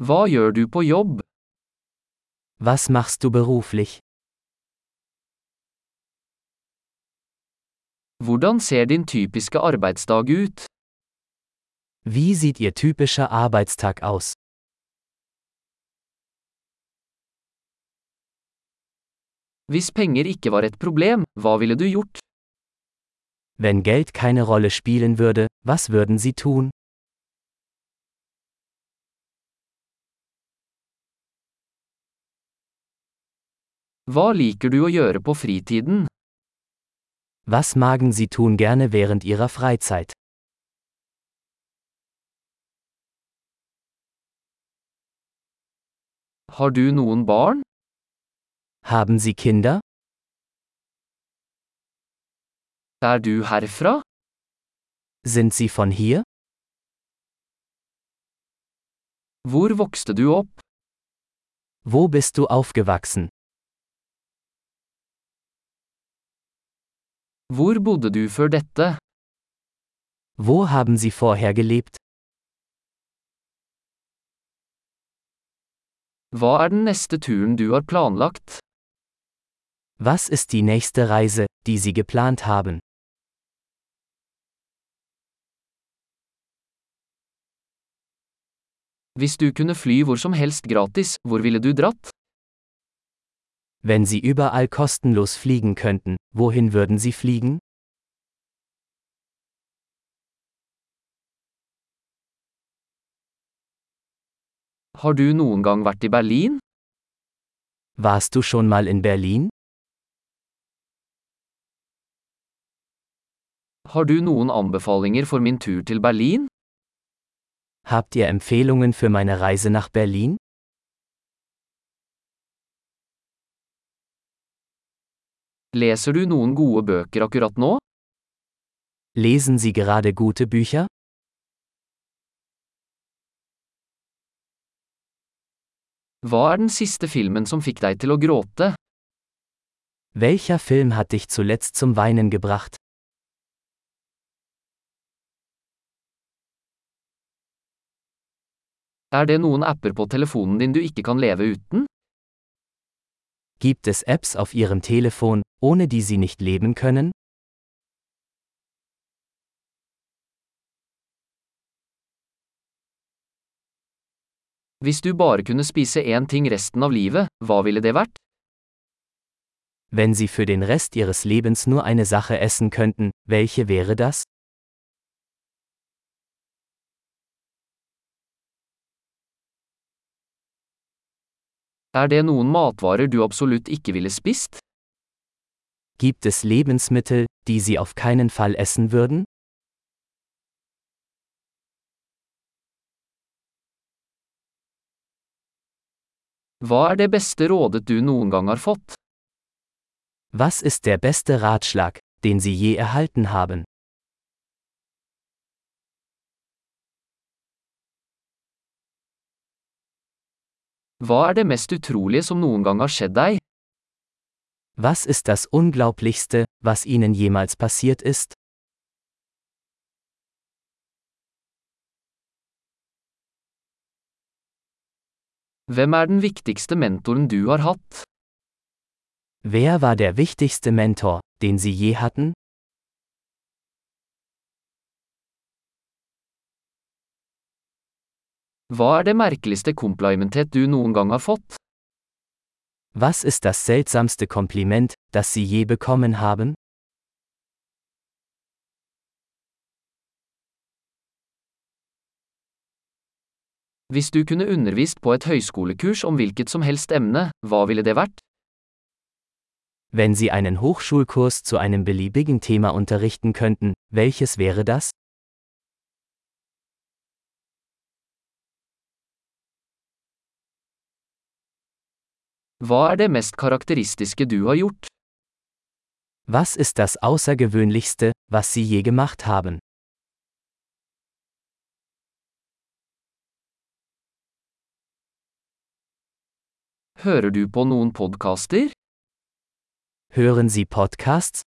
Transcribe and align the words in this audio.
Hva 0.00 0.24
gjør 0.32 0.50
du 0.56 0.62
på 0.74 0.80
jobb? 0.80 1.20
Was 2.66 2.88
machst 2.88 3.20
du 3.22 3.28
beruflich? 3.30 3.98
Hvordan 8.24 8.60
ser 8.60 8.84
din 8.84 9.04
typiske 9.06 9.58
arbeidsdag 9.58 10.24
ut? 10.42 10.58
Wie 12.04 12.34
sieht 12.34 12.60
Ihr 12.60 12.72
typischer 12.74 13.28
Arbeitstag 13.44 14.02
aus? 14.02 14.32
Hvis 19.72 19.92
penger 19.92 20.24
ikke 20.24 20.50
var 20.52 20.62
et 20.64 20.78
problem, 20.84 21.24
hva 21.42 21.58
ville 21.60 21.76
du 21.76 21.84
gjort? 21.84 22.18
Wenn 23.58 23.82
Geld 23.82 24.14
keine 24.14 24.42
Rolle 24.50 24.70
spielen 24.70 25.18
würde, 25.18 25.46
was 25.62 25.90
würden 25.92 26.18
Sie 26.18 26.32
tun? 26.32 26.70
Hva 34.08 34.32
liker 34.32 34.70
du 34.72 34.80
å 34.86 34.88
gjøre 34.90 35.20
på 35.20 35.34
fritiden? 35.36 36.06
Was 37.46 37.74
magen 37.76 38.12
Sie 38.12 38.28
tun 38.28 38.56
gerne 38.56 38.92
während 38.92 39.24
Ihrer 39.24 39.48
Freizeit? 39.48 40.12
Har 46.58 46.70
du 46.70 46.92
noen 46.92 47.26
barn? 47.26 47.62
Haben 48.84 49.18
Sie 49.18 49.34
Kinder? 49.34 49.80
Er 53.00 53.18
du 53.20 53.48
herfra? 53.50 54.02
Sind 55.24 55.54
Sie 55.54 55.68
von 55.68 55.90
hier? 55.90 56.22
Hvor 59.48 59.78
vokste 59.78 60.14
du 60.14 60.34
opp? 60.34 60.50
Wo 61.84 62.08
bist 62.08 62.36
du 62.38 62.46
aufgewachsen? 62.46 63.28
Hvor 67.56 67.74
bodde 67.86 68.10
du 68.14 68.28
før 68.30 68.48
dette? 68.54 68.84
Wo 70.38 70.56
haben 70.70 70.96
Sie 71.02 71.10
vorher 71.10 71.52
gelebt? 71.60 71.96
Hva 76.30 76.52
er 76.62 76.70
den 76.70 76.84
neste 76.86 77.18
turen 77.18 77.56
du 77.58 77.72
har 77.72 77.82
planlagt? 77.82 78.60
Was 79.98 80.28
ist 80.28 80.52
die 80.52 80.62
nächste 80.62 81.08
Reise, 81.08 81.46
die 81.66 81.78
Sie 81.78 81.92
geplant 81.92 82.46
haben? 82.46 82.78
Hvis 89.18 89.36
du 89.42 89.50
kunne 89.50 89.74
fly 89.74 90.04
hvor 90.06 90.16
som 90.16 90.32
helst 90.32 90.70
gratis, 90.70 91.16
hvor 91.26 91.42
ville 91.42 91.58
du 91.58 91.72
dratt? 91.74 92.14
Wenn 93.82 94.04
Sie 94.04 94.20
überall 94.20 94.68
kostenlos 94.68 95.36
fliegen 95.36 95.74
könnten, 95.74 96.16
wohin 96.32 96.74
würden 96.74 96.98
Sie 96.98 97.12
fliegen? 97.12 97.60
Har 104.98 105.14
du 105.14 105.32
noen 105.32 105.62
gang 105.62 105.84
vært 105.86 106.04
i 106.04 106.10
Berlin? 106.12 106.58
Warst 107.96 108.34
du 108.36 108.42
schon 108.42 108.68
mal 108.68 108.86
in 108.86 109.00
Berlin? 109.00 109.48
Har 113.88 114.04
du 114.04 114.20
noen 114.20 114.50
anbefalinger 114.50 115.24
for 115.24 115.40
min 115.40 115.58
tur 115.58 115.80
til 115.84 116.00
Berlin? 116.00 116.48
Habt 117.86 118.14
ihr 118.14 118.28
Empfehlungen 118.28 118.92
für 118.92 119.08
meine 119.08 119.40
Reise 119.40 119.70
nach 119.70 119.88
Berlin? 119.88 120.36
Leser 125.70 126.16
du 126.16 126.24
noen 126.26 126.50
gode 126.58 126.82
bøker 126.82 127.22
akkurat 127.22 127.54
nå? 127.54 127.76
Lesen 129.14 129.58
Sie 129.62 129.70
gerade 129.70 130.10
gute 130.10 130.48
Bücher? 130.50 130.88
Hva 136.26 136.40
er 136.52 136.58
den 136.58 136.72
siste 136.74 137.06
filmen 137.06 137.46
som 137.46 137.62
fikk 137.62 137.78
deg 137.84 138.00
til 138.02 138.10
å 138.10 138.18
gråte? 138.18 138.72
Welcher 140.18 140.58
Film 140.58 140.96
hat 140.98 141.14
dich 141.14 141.28
zuletzt 141.30 141.78
zum 141.78 141.94
Weinen 141.94 142.34
gebracht? 142.34 142.74
Er 149.14 149.30
det 149.30 149.38
noen 149.46 149.62
apper 149.62 149.94
på 149.94 150.10
telefonen 150.10 150.58
din 150.58 150.74
du 150.74 150.82
ikke 150.82 151.06
kan 151.06 151.22
leve 151.22 151.46
uten? 151.54 151.86
Gibt 153.62 153.88
es 153.88 154.02
Apps 154.02 154.36
auf 154.36 154.54
Ihrem 154.54 154.80
Telefon, 154.80 155.42
ohne 155.62 155.86
die 155.86 156.00
Sie 156.00 156.16
nicht 156.16 156.40
leben 156.40 156.74
können? 156.74 157.12
Hvis 164.82 165.02
du 165.02 165.12
bare 165.12 165.44
kunne 165.44 165.62
spise 165.64 166.00
én 166.00 166.26
ting 166.26 166.48
resten 166.48 166.82
av 166.82 166.90
livet, 166.90 167.28
hva 167.44 167.60
ville 167.62 167.82
det 167.82 167.92
vært? 167.92 168.16
Wenn 169.92 170.14
Sie 170.14 170.28
für 170.28 170.46
den 170.46 170.62
Rest 170.62 170.96
Ihres 170.96 171.24
Lebens 171.24 171.66
nur 171.66 171.84
eine 171.84 172.06
Sache 172.06 172.38
essen 172.38 172.70
könnten, 172.70 173.10
welche 173.28 173.68
wäre 173.68 173.94
das? 173.94 174.24
Er 181.92 182.06
det 182.06 182.20
noen 182.22 182.46
matvarer 182.54 183.08
du 183.10 183.24
absolutt 183.24 183.68
ikke 183.68 183.92
ville 183.96 184.10
spist? 184.14 184.60
Gibt 185.98 186.24
es 186.24 186.44
Lebensmittel, 186.44 187.26
die 187.48 187.58
Sie 187.58 187.78
auf 187.80 187.96
keinen 187.96 188.30
Fall 188.30 188.54
essen 188.54 188.92
würden? 188.92 189.24
Hva 196.62 196.92
er 196.92 196.96
det 197.00 197.10
beste 197.10 197.48
rådet 197.50 197.88
du 197.88 197.98
noen 198.04 198.30
gang 198.30 198.46
har 198.52 198.62
fått? 198.62 198.94
Was 200.30 200.62
ist 200.62 200.86
der 200.86 200.98
beste 200.98 201.42
Ratschlag, 201.42 201.98
den 202.22 202.38
Sie 202.38 202.54
je 202.54 202.76
erhalten 202.76 203.32
haben? 203.32 203.64
Hva 211.00 211.30
er 211.30 211.34
det 211.38 211.46
mest 211.48 211.72
utrolige 211.72 212.26
som 212.28 212.42
noen 212.42 212.60
gang 212.60 212.82
har 212.84 212.92
skjedd 212.92 213.14
deg? 213.16 213.38
Was 214.76 215.06
ist 215.06 215.28
das 215.28 215.46
Unglaublichste, 215.46 216.44
was 216.60 216.84
Ihnen 216.84 217.14
jemals 217.14 217.56
passiert 217.56 218.02
ist? 218.02 218.34
Hvem 225.72 225.92
er 225.94 226.06
den 226.06 226.20
viktigste 226.20 226.76
mentoren 226.76 227.28
du 227.28 227.48
har 227.48 227.64
hatt? 227.64 228.04
Wer 229.42 229.80
war 229.80 229.96
der 229.96 230.18
wichtigste 230.18 230.70
Mentor, 230.70 231.20
den 231.40 231.58
Sie 231.58 231.72
je 231.72 231.96
hatten? 231.96 232.34
Hva 238.70 239.00
er 239.00 239.02
det 239.02 239.16
merkeligste 239.18 239.72
komplimentet 239.74 240.52
du 240.54 240.60
noen 240.70 240.92
gang 240.94 241.10
har 241.10 241.18
fått? 241.18 241.56
Was 242.94 243.24
ist 243.24 243.44
das 243.44 243.64
seltsamste 243.66 244.28
Kompliment, 244.28 244.94
das 245.10 245.32
Sie 245.32 245.42
je 245.42 245.64
bekommen 245.64 246.20
haben? 246.20 246.54
Hvis 253.90 254.12
du 254.12 254.24
kunne 254.24 254.46
undervist 254.46 255.00
på 255.00 255.12
et 255.18 255.24
høyskolekurs 255.26 256.04
om 256.04 256.14
hvilket 256.14 256.48
som 256.48 256.62
helst 256.62 256.92
emne, 256.92 257.32
hva 257.42 257.66
ville 257.66 257.82
det 257.82 257.96
vært? 257.98 258.22
Wenn 259.90 260.14
Sie 260.14 260.30
einen 260.30 260.60
Hochschulkurs 260.60 261.42
zu 261.42 261.58
einem 261.58 261.82
beliebigen 261.82 262.40
Thema 262.40 262.70
unterrichten 262.70 263.32
könnten, 263.32 263.74
welches 263.90 264.38
wäre 264.38 264.64
das? 264.64 264.92
Hva 272.60 272.90
er 272.92 272.96
det 273.00 273.08
mest 273.08 273.38
karakteristiske 273.40 274.26
du 274.28 274.44
har 274.46 274.56
gjort? 274.60 274.86
Was 276.28 276.56
ist 276.56 276.78
das 276.78 276.96
Außergewöhnlichste, 276.98 278.12
was 278.30 278.52
Sie 278.52 278.62
je 278.62 278.82
gemacht 278.82 279.26
haben? 279.26 279.58
Hører 286.98 287.30
du 287.30 287.48
på 287.48 287.64
noen 287.64 287.94
podkaster? 287.96 288.68
Hören 290.12 290.50
Sie 290.50 290.66
Podcasts? 290.66 291.49